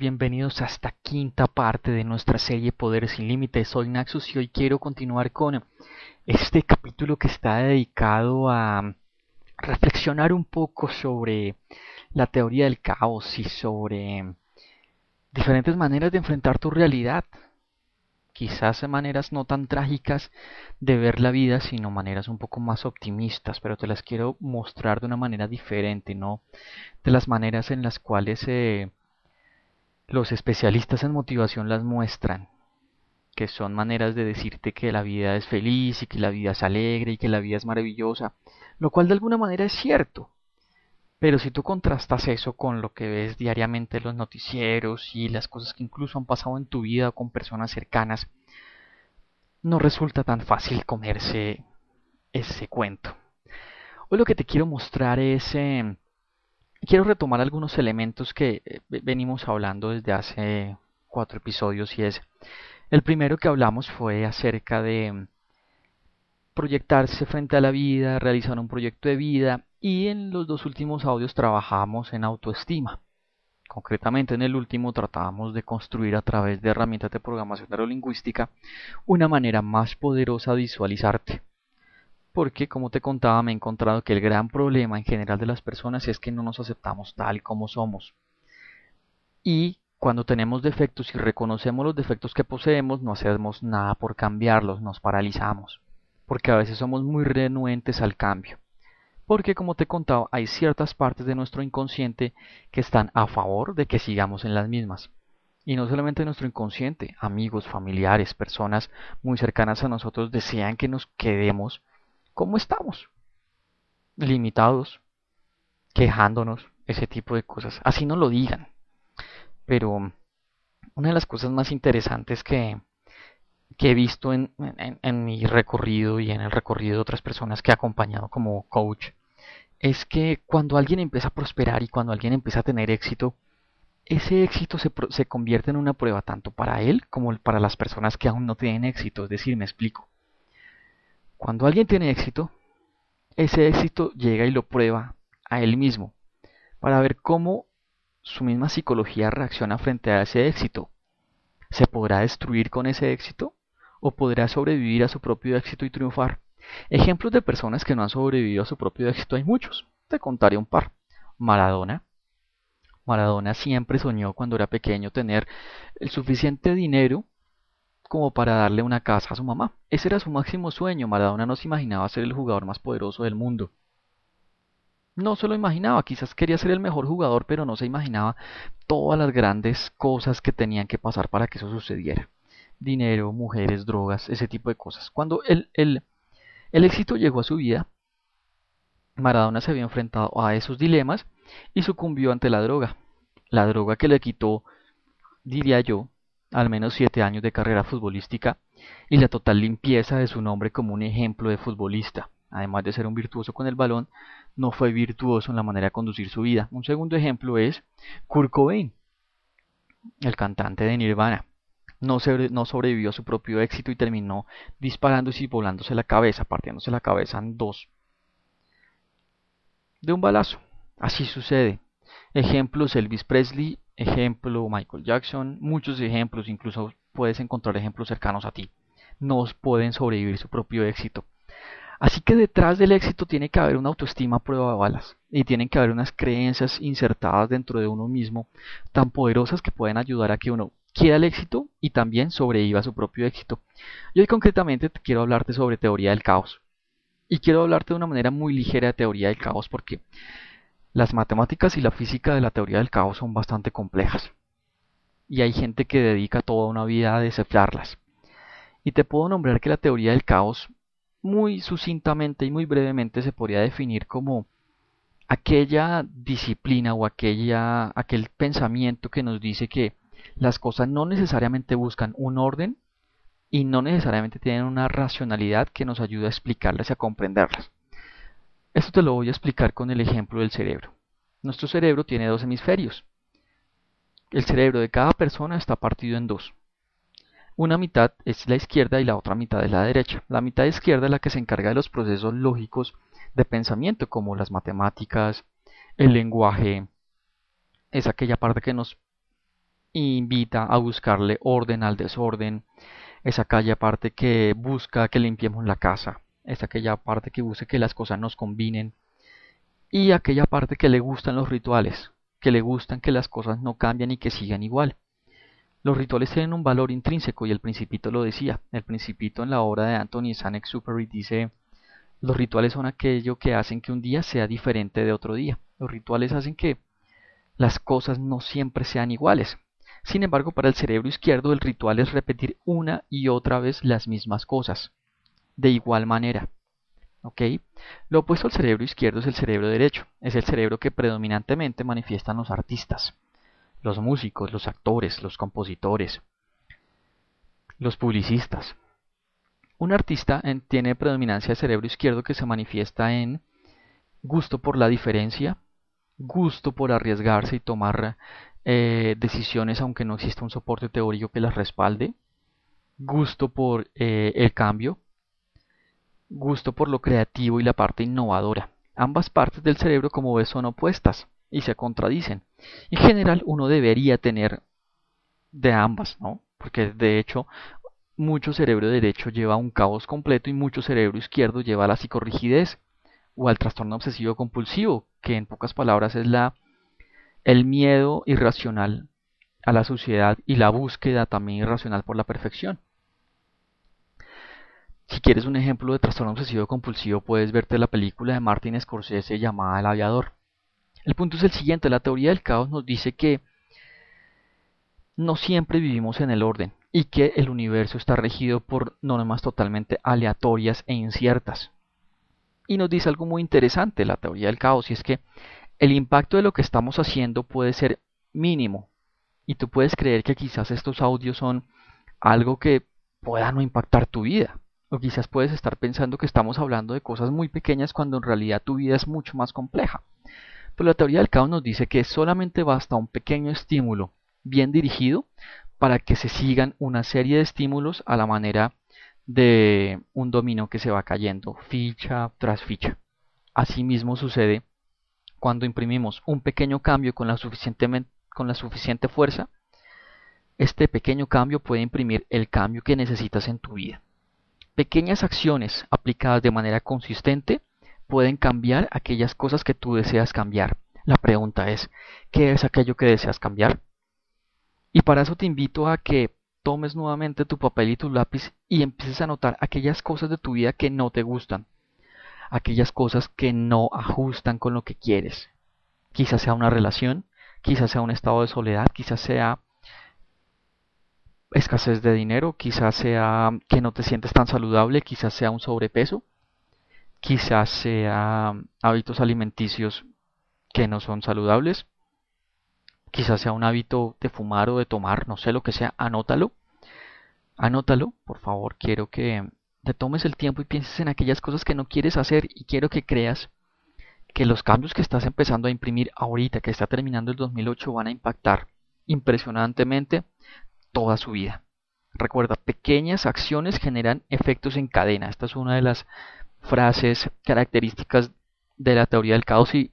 [0.00, 3.68] Bienvenidos a esta quinta parte de nuestra serie Poderes sin Límites.
[3.68, 5.62] Soy Naxus y hoy quiero continuar con
[6.24, 8.94] este capítulo que está dedicado a
[9.58, 11.54] reflexionar un poco sobre
[12.14, 14.24] la teoría del caos y sobre
[15.32, 17.26] diferentes maneras de enfrentar tu realidad.
[18.32, 20.32] Quizás maneras no tan trágicas
[20.80, 25.00] de ver la vida, sino maneras un poco más optimistas, pero te las quiero mostrar
[25.00, 26.40] de una manera diferente, no
[27.04, 28.42] de las maneras en las cuales...
[28.48, 28.88] Eh,
[30.10, 32.48] los especialistas en motivación las muestran,
[33.36, 36.64] que son maneras de decirte que la vida es feliz y que la vida es
[36.64, 38.34] alegre y que la vida es maravillosa,
[38.80, 40.30] lo cual de alguna manera es cierto.
[41.20, 45.46] Pero si tú contrastas eso con lo que ves diariamente en los noticieros y las
[45.46, 48.26] cosas que incluso han pasado en tu vida con personas cercanas,
[49.62, 51.62] no resulta tan fácil comerse
[52.32, 53.14] ese cuento.
[54.08, 55.96] Hoy lo que te quiero mostrar es em,
[56.86, 60.76] quiero retomar algunos elementos que eh, venimos hablando desde hace
[61.08, 62.20] cuatro episodios y es
[62.90, 65.26] el primero que hablamos fue acerca de mm,
[66.54, 71.04] proyectarse frente a la vida, realizar un proyecto de vida y en los dos últimos
[71.04, 73.00] audios trabajamos en autoestima.
[73.68, 78.50] Concretamente en el último tratábamos de construir a través de herramientas de programación neurolingüística
[79.06, 81.42] una manera más poderosa de visualizarte
[82.32, 85.62] porque como te contaba me he encontrado que el gran problema en general de las
[85.62, 88.14] personas es que no nos aceptamos tal como somos.
[89.42, 94.80] Y cuando tenemos defectos y reconocemos los defectos que poseemos, no hacemos nada por cambiarlos,
[94.80, 95.80] nos paralizamos,
[96.26, 98.58] porque a veces somos muy renuentes al cambio.
[99.26, 102.34] Porque como te contaba, hay ciertas partes de nuestro inconsciente
[102.70, 105.10] que están a favor de que sigamos en las mismas.
[105.64, 108.90] Y no solamente nuestro inconsciente, amigos, familiares, personas
[109.22, 111.82] muy cercanas a nosotros desean que nos quedemos
[112.34, 113.08] cómo estamos.
[114.16, 115.00] Limitados,
[115.94, 117.80] quejándonos, ese tipo de cosas.
[117.84, 118.68] Así no lo digan.
[119.64, 120.12] Pero
[120.94, 122.80] una de las cosas más interesantes que,
[123.78, 127.74] he visto en, en, mi recorrido y en el recorrido de otras personas que he
[127.74, 129.10] acompañado como coach
[129.78, 133.34] es que cuando alguien empieza a prosperar y cuando alguien empieza a tener éxito,
[134.04, 138.18] ese éxito se, se convierte en una prueba tanto para él como para las personas
[138.18, 139.24] que aún no tienen éxito.
[139.24, 140.08] Es decir, me explico.
[141.40, 142.50] Cuando alguien tiene éxito,
[143.34, 145.16] ese éxito llega y lo prueba
[145.48, 146.12] a él mismo
[146.80, 147.64] para ver cómo
[148.20, 150.90] su misma psicología reacciona frente a ese éxito.
[151.70, 153.54] ¿Se podrá destruir con ese éxito?
[154.02, 156.40] ¿O podrá sobrevivir a su propio éxito y triunfar?
[156.90, 159.86] Ejemplos de personas que no han sobrevivido a su propio éxito hay muchos.
[160.08, 160.92] Te contaré un par.
[161.38, 162.04] Maradona.
[163.06, 165.48] Maradona siempre soñó cuando era pequeño tener
[165.94, 167.24] el suficiente dinero
[168.10, 169.76] como para darle una casa a su mamá.
[169.88, 171.06] Ese era su máximo sueño.
[171.06, 173.70] Maradona no se imaginaba ser el jugador más poderoso del mundo.
[175.14, 178.34] No se lo imaginaba, quizás quería ser el mejor jugador, pero no se imaginaba
[178.88, 182.28] todas las grandes cosas que tenían que pasar para que eso sucediera.
[182.80, 185.08] Dinero, mujeres, drogas, ese tipo de cosas.
[185.12, 186.02] Cuando el, el,
[186.72, 187.86] el éxito llegó a su vida,
[189.14, 191.26] Maradona se había enfrentado a esos dilemas
[191.74, 192.96] y sucumbió ante la droga.
[193.50, 194.64] La droga que le quitó,
[195.44, 196.08] diría yo,
[196.52, 198.58] al menos siete años de carrera futbolística
[199.08, 202.30] y la total limpieza de su nombre como un ejemplo de futbolista.
[202.50, 204.08] Además de ser un virtuoso con el balón,
[204.56, 206.68] no fue virtuoso en la manera de conducir su vida.
[206.72, 207.84] Un segundo ejemplo es
[208.26, 208.92] Kurt Cobain,
[210.20, 211.44] el cantante de Nirvana.
[212.00, 214.46] no, sobrevivió a su propio éxito y terminó
[214.80, 217.88] disparándose y volándose la cabeza, partiéndose la cabeza en dos.
[220.00, 220.58] De un balazo.
[220.98, 221.78] Así sucede.
[222.34, 228.70] Ejemplos Elvis Presley, ejemplo Michael Jackson, muchos ejemplos, incluso puedes encontrar ejemplos cercanos a ti.
[229.18, 231.24] No pueden sobrevivir su propio éxito.
[231.98, 235.68] Así que detrás del éxito tiene que haber una autoestima prueba de balas y tienen
[235.68, 238.48] que haber unas creencias insertadas dentro de uno mismo
[238.92, 242.94] tan poderosas que pueden ayudar a que uno quiera el éxito y también sobreviva su
[242.94, 243.60] propio éxito.
[244.14, 246.62] Y hoy concretamente quiero hablarte sobre teoría del caos.
[247.28, 250.00] Y quiero hablarte de una manera muy ligera de teoría del caos porque
[250.92, 254.32] las matemáticas y la física de la teoría del caos son bastante complejas.
[255.28, 257.98] Y hay gente que dedica toda una vida a descifrarlas.
[258.82, 260.68] Y te puedo nombrar que la teoría del caos
[261.22, 264.46] muy sucintamente y muy brevemente se podría definir como
[265.28, 269.94] aquella disciplina o aquella, aquel pensamiento que nos dice que
[270.34, 272.78] las cosas no necesariamente buscan un orden
[273.50, 277.70] y no necesariamente tienen una racionalidad que nos ayude a explicarlas y a comprenderlas.
[278.72, 280.94] Esto te lo voy a explicar con el ejemplo del cerebro.
[281.42, 283.04] Nuestro cerebro tiene dos hemisferios.
[284.30, 286.54] El cerebro de cada persona está partido en dos.
[287.56, 290.22] Una mitad es la izquierda y la otra mitad es la derecha.
[290.28, 292.94] La mitad izquierda es la que se encarga de los procesos lógicos
[293.34, 295.44] de pensamiento, como las matemáticas,
[295.96, 296.86] el lenguaje.
[297.90, 298.98] Es aquella parte que nos
[299.92, 302.62] invita a buscarle orden al desorden.
[303.24, 306.20] Es aquella parte que busca que limpiemos la casa.
[306.44, 308.92] Es aquella parte que busca que las cosas nos combinen.
[309.90, 313.74] Y aquella parte que le gustan los rituales, que le gustan que las cosas no
[313.74, 314.96] cambien y que sigan igual.
[315.82, 318.60] Los rituales tienen un valor intrínseco y el principito lo decía.
[318.70, 321.50] El principito en la obra de Anthony Saint-Exupéry dice,
[322.20, 325.58] los rituales son aquello que hacen que un día sea diferente de otro día.
[325.78, 326.76] Los rituales hacen que
[327.56, 329.56] las cosas no siempre sean iguales.
[330.04, 334.06] Sin embargo, para el cerebro izquierdo el ritual es repetir una y otra vez las
[334.06, 334.92] mismas cosas,
[335.60, 336.48] de igual manera.
[338.08, 340.06] Lo opuesto al cerebro izquierdo es el cerebro derecho.
[340.20, 343.14] Es el cerebro que predominantemente manifiestan los artistas
[343.82, 346.22] los músicos, los actores, los compositores,
[347.78, 348.76] los publicistas.
[349.78, 353.40] Un artista tiene predominancia de cerebro izquierdo que se manifiesta en
[354.22, 355.56] gusto por la diferencia,
[356.18, 358.18] gusto por arriesgarse y tomar
[358.66, 362.12] eh, decisiones aunque no exista un soporte teórico que las respalde,
[362.98, 364.98] gusto por eh, el cambio,
[366.30, 368.70] gusto por lo creativo y la parte innovadora.
[368.94, 372.42] Ambas partes del cerebro, como ves, son opuestas y se contradicen.
[372.90, 374.62] En general uno debería tener
[375.52, 376.40] de ambas, ¿no?
[376.58, 377.46] Porque de hecho
[378.16, 382.78] mucho cerebro derecho lleva un caos completo y mucho cerebro izquierdo lleva a la psicorrigidez
[383.34, 386.54] o al trastorno obsesivo compulsivo, que en pocas palabras es la
[387.42, 389.08] el miedo irracional
[389.64, 392.78] a la suciedad y la búsqueda también irracional por la perfección.
[395.10, 399.40] Si quieres un ejemplo de trastorno obsesivo compulsivo, puedes verte la película de Martin Scorsese
[399.40, 400.34] llamada El aviador.
[401.04, 403.40] El punto es el siguiente, la teoría del caos nos dice que
[405.16, 409.98] no siempre vivimos en el orden y que el universo está regido por normas totalmente
[410.04, 411.72] aleatorias e inciertas.
[412.68, 415.18] Y nos dice algo muy interesante la teoría del caos y es que
[415.80, 417.98] el impacto de lo que estamos haciendo puede ser
[418.32, 418.88] mínimo
[419.44, 421.64] y tú puedes creer que quizás estos audios son
[422.20, 422.86] algo que
[423.20, 424.60] pueda no impactar tu vida.
[424.92, 428.60] O quizás puedes estar pensando que estamos hablando de cosas muy pequeñas cuando en realidad
[428.62, 430.02] tu vida es mucho más compleja.
[430.74, 435.26] Pero la teoría del caos nos dice que solamente basta un pequeño estímulo bien dirigido
[435.78, 438.74] para que se sigan una serie de estímulos a la manera
[439.26, 442.98] de un dominó que se va cayendo ficha tras ficha.
[443.54, 444.62] Asimismo sucede
[445.38, 447.38] cuando imprimimos un pequeño cambio con la,
[448.28, 449.48] con la suficiente fuerza.
[450.58, 454.02] Este pequeño cambio puede imprimir el cambio que necesitas en tu vida.
[454.80, 457.60] Pequeñas acciones aplicadas de manera consistente
[458.06, 460.78] pueden cambiar aquellas cosas que tú deseas cambiar.
[461.04, 461.90] La pregunta es,
[462.30, 463.80] ¿qué es aquello que deseas cambiar?
[464.90, 468.82] Y para eso te invito a que tomes nuevamente tu papel y tu lápiz y
[468.82, 471.66] empieces a notar aquellas cosas de tu vida que no te gustan,
[472.48, 475.50] aquellas cosas que no ajustan con lo que quieres.
[476.12, 477.26] Quizás sea una relación,
[477.60, 479.58] quizás sea un estado de soledad, quizás sea
[481.52, 486.22] escasez de dinero, quizás sea que no te sientes tan saludable, quizás sea un sobrepeso,
[487.20, 490.04] quizás sea hábitos alimenticios
[490.72, 491.86] que no son saludables,
[493.10, 496.52] quizás sea un hábito de fumar o de tomar, no sé lo que sea, anótalo,
[497.56, 499.48] anótalo, por favor, quiero que
[499.82, 502.88] te tomes el tiempo y pienses en aquellas cosas que no quieres hacer y quiero
[502.88, 503.50] que creas
[504.32, 508.06] que los cambios que estás empezando a imprimir ahorita, que está terminando el 2008, van
[508.06, 508.68] a impactar
[509.06, 510.22] impresionantemente
[510.92, 511.62] toda su vida.
[512.12, 515.28] Recuerda, pequeñas acciones generan efectos en cadena.
[515.28, 516.06] Esta es una de las
[516.60, 518.30] frases características
[518.76, 519.92] de la teoría del caos y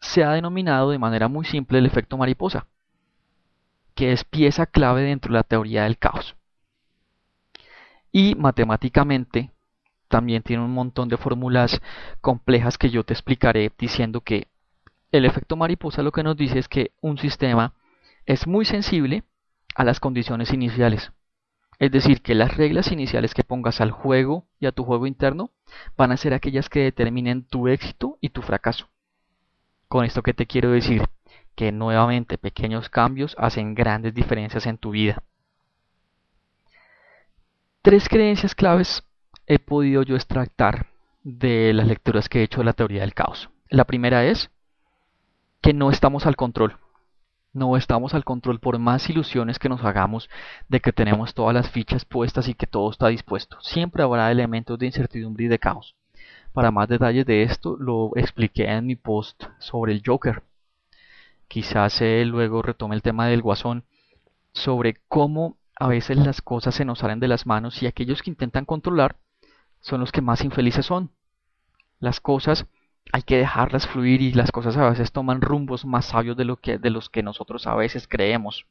[0.00, 2.66] se ha denominado de manera muy simple el efecto mariposa,
[3.94, 6.36] que es pieza clave dentro de la teoría del caos.
[8.12, 9.50] Y matemáticamente
[10.08, 11.80] también tiene un montón de fórmulas
[12.20, 14.46] complejas que yo te explicaré diciendo que
[15.10, 17.72] el efecto mariposa lo que nos dice es que un sistema
[18.26, 19.24] es muy sensible
[19.74, 21.12] a las condiciones iniciales.
[21.78, 25.50] Es decir, que las reglas iniciales que pongas al juego y a tu juego interno
[25.96, 28.88] van a ser aquellas que determinen tu éxito y tu fracaso.
[29.88, 31.08] Con esto que te quiero decir,
[31.54, 35.22] que nuevamente pequeños cambios hacen grandes diferencias en tu vida.
[37.82, 39.04] Tres creencias claves
[39.46, 40.86] he podido yo extractar
[41.22, 43.50] de las lecturas que he hecho de la teoría del caos.
[43.68, 44.50] La primera es
[45.60, 46.78] que no estamos al control.
[47.54, 50.28] No estamos al control por más ilusiones que nos hagamos
[50.68, 53.58] de que tenemos todas las fichas puestas y que todo está dispuesto.
[53.60, 55.94] Siempre habrá elementos de incertidumbre y de caos.
[56.52, 60.42] Para más detalles de esto lo expliqué en mi post sobre el Joker.
[61.46, 63.84] Quizás eh, luego retome el tema del guasón
[64.52, 68.30] sobre cómo a veces las cosas se nos salen de las manos y aquellos que
[68.30, 69.14] intentan controlar
[69.80, 71.12] son los que más infelices son.
[72.00, 72.66] Las cosas
[73.12, 76.90] hay que dejarlas fluir y las cosas a veces toman rumbos más sabios de, de
[76.90, 78.66] los que nosotros a veces creemos.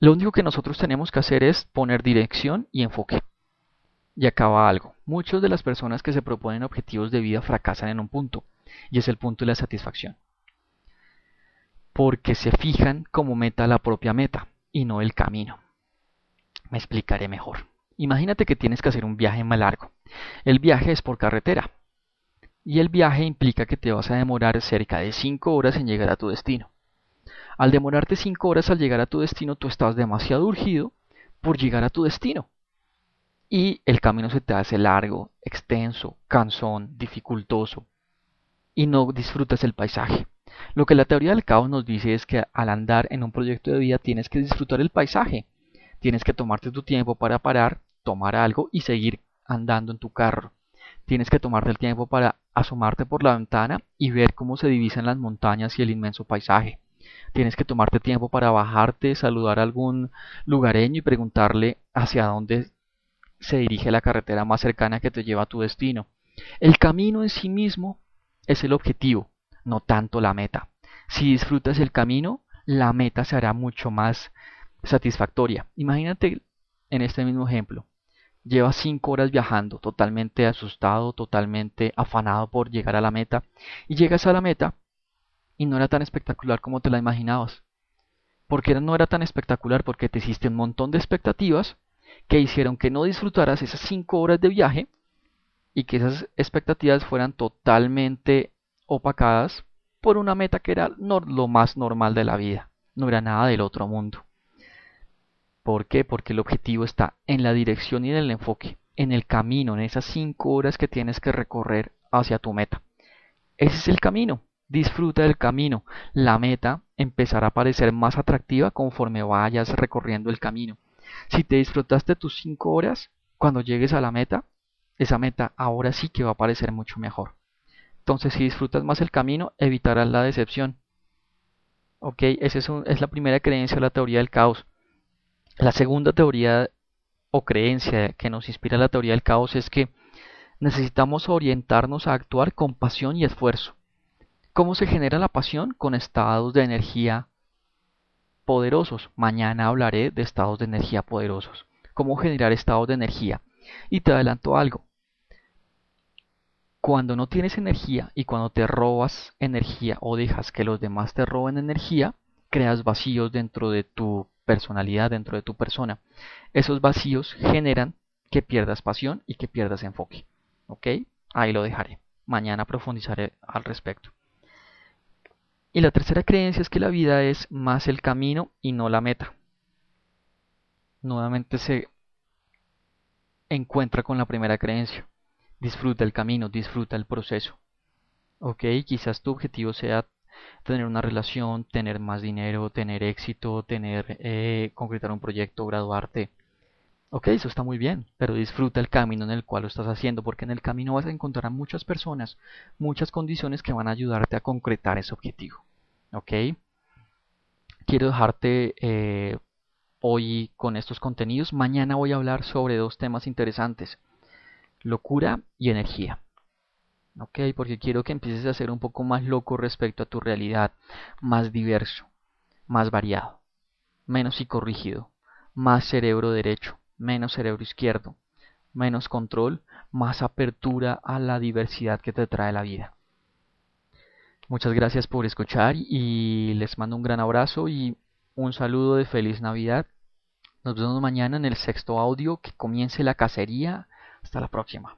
[0.00, 3.22] Lo único que nosotros tenemos que hacer es poner dirección y enfoque.
[4.14, 4.94] Y acaba algo.
[5.06, 8.44] Muchas de las personas que se proponen objetivos de vida fracasan en un punto,
[8.90, 10.16] y es el punto de la satisfacción.
[11.92, 15.58] Porque se fijan como meta la propia meta y no el camino.
[16.70, 17.66] Me explicaré mejor.
[17.96, 19.90] Imagínate que tienes que hacer un viaje más largo.
[20.44, 21.72] El viaje es por carretera.
[22.64, 26.10] Y el viaje implica que te vas a demorar cerca de 5 horas en llegar
[26.10, 26.70] a tu destino.
[27.56, 30.92] Al demorarte 5 horas al llegar a tu destino, tú estás demasiado urgido
[31.40, 32.48] por llegar a tu destino.
[33.50, 37.86] Y el camino se te hace largo, extenso, cansón, dificultoso.
[38.74, 40.26] Y no disfrutas el paisaje.
[40.74, 43.70] Lo que la teoría del caos nos dice es que al andar en un proyecto
[43.70, 45.46] de vida tienes que disfrutar el paisaje.
[46.00, 50.52] Tienes que tomarte tu tiempo para parar, tomar algo y seguir andando en tu carro.
[51.08, 55.06] Tienes que tomarte el tiempo para asomarte por la ventana y ver cómo se divisan
[55.06, 56.80] las montañas y el inmenso paisaje.
[57.32, 60.10] Tienes que tomarte tiempo para bajarte, saludar a algún
[60.44, 62.72] lugareño y preguntarle hacia dónde
[63.40, 66.08] se dirige la carretera más cercana que te lleva a tu destino.
[66.60, 67.98] El camino en sí mismo
[68.46, 69.30] es el objetivo,
[69.64, 70.68] no tanto la meta.
[71.08, 74.30] Si disfrutas el camino, la meta se hará mucho más
[74.84, 75.68] satisfactoria.
[75.74, 76.42] Imagínate
[76.90, 77.86] en este mismo ejemplo.
[78.48, 83.42] Llevas 5 horas viajando, totalmente asustado, totalmente afanado por llegar a la meta.
[83.88, 84.74] Y llegas a la meta
[85.58, 87.62] y no era tan espectacular como te la imaginabas.
[88.46, 89.84] ¿Por qué no era tan espectacular?
[89.84, 91.76] Porque te hiciste un montón de expectativas
[92.26, 94.86] que hicieron que no disfrutaras esas 5 horas de viaje
[95.74, 98.52] y que esas expectativas fueran totalmente
[98.86, 99.66] opacadas
[100.00, 102.70] por una meta que era lo más normal de la vida.
[102.94, 104.24] No era nada del otro mundo.
[105.68, 106.02] ¿Por qué?
[106.02, 109.80] Porque el objetivo está en la dirección y en el enfoque, en el camino, en
[109.80, 112.80] esas cinco horas que tienes que recorrer hacia tu meta.
[113.58, 114.40] Ese es el camino.
[114.68, 115.84] Disfruta del camino.
[116.14, 120.78] La meta empezará a parecer más atractiva conforme vayas recorriendo el camino.
[121.28, 124.44] Si te disfrutaste tus cinco horas, cuando llegues a la meta,
[124.96, 127.34] esa meta ahora sí que va a parecer mucho mejor.
[127.98, 130.78] Entonces, si disfrutas más el camino, evitarás la decepción.
[131.98, 134.64] Ok, esa es, es la primera creencia de la teoría del caos.
[135.58, 136.70] La segunda teoría
[137.32, 139.88] o creencia que nos inspira la teoría del caos es que
[140.60, 143.74] necesitamos orientarnos a actuar con pasión y esfuerzo.
[144.52, 145.74] ¿Cómo se genera la pasión?
[145.76, 147.26] Con estados de energía
[148.44, 149.10] poderosos.
[149.16, 151.66] Mañana hablaré de estados de energía poderosos.
[151.92, 153.42] ¿Cómo generar estados de energía?
[153.90, 154.84] Y te adelanto algo.
[156.80, 161.26] Cuando no tienes energía y cuando te robas energía o dejas que los demás te
[161.26, 162.14] roben energía,
[162.48, 165.98] creas vacíos dentro de tu personalidad dentro de tu persona.
[166.54, 167.92] Esos vacíos generan
[168.30, 170.24] que pierdas pasión y que pierdas enfoque.
[170.68, 170.86] ¿Ok?
[171.34, 171.98] Ahí lo dejaré.
[172.24, 174.10] Mañana profundizaré al respecto.
[175.74, 179.02] Y la tercera creencia es que la vida es más el camino y no la
[179.02, 179.34] meta.
[181.02, 181.88] Nuevamente se
[183.50, 185.06] encuentra con la primera creencia.
[185.60, 187.58] Disfruta el camino, disfruta el proceso.
[188.38, 190.06] Ok, quizás tu objetivo sea
[190.64, 196.30] tener una relación, tener más dinero, tener éxito, tener, eh, concretar un proyecto, graduarte.
[197.10, 200.22] Ok, eso está muy bien, pero disfruta el camino en el cual lo estás haciendo,
[200.22, 202.36] porque en el camino vas a encontrar a muchas personas,
[202.78, 205.64] muchas condiciones que van a ayudarte a concretar ese objetivo.
[206.12, 206.32] Ok,
[207.86, 209.38] quiero dejarte eh,
[210.00, 211.52] hoy con estos contenidos.
[211.52, 213.98] Mañana voy a hablar sobre dos temas interesantes,
[214.82, 216.20] locura y energía.
[217.18, 217.40] ¿Ok?
[217.56, 220.72] Porque quiero que empieces a ser un poco más loco respecto a tu realidad,
[221.20, 222.06] más diverso,
[222.66, 223.40] más variado,
[224.06, 225.10] menos psicorrígido,
[225.54, 228.14] más cerebro derecho, menos cerebro izquierdo,
[228.72, 232.94] menos control, más apertura a la diversidad que te trae la vida.
[234.48, 237.96] Muchas gracias por escuchar y les mando un gran abrazo y
[238.34, 239.86] un saludo de feliz Navidad.
[240.64, 242.38] Nos vemos mañana en el sexto audio.
[242.38, 243.88] Que comience la cacería.
[244.22, 244.97] Hasta la próxima.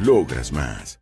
[0.00, 0.98] Logras más.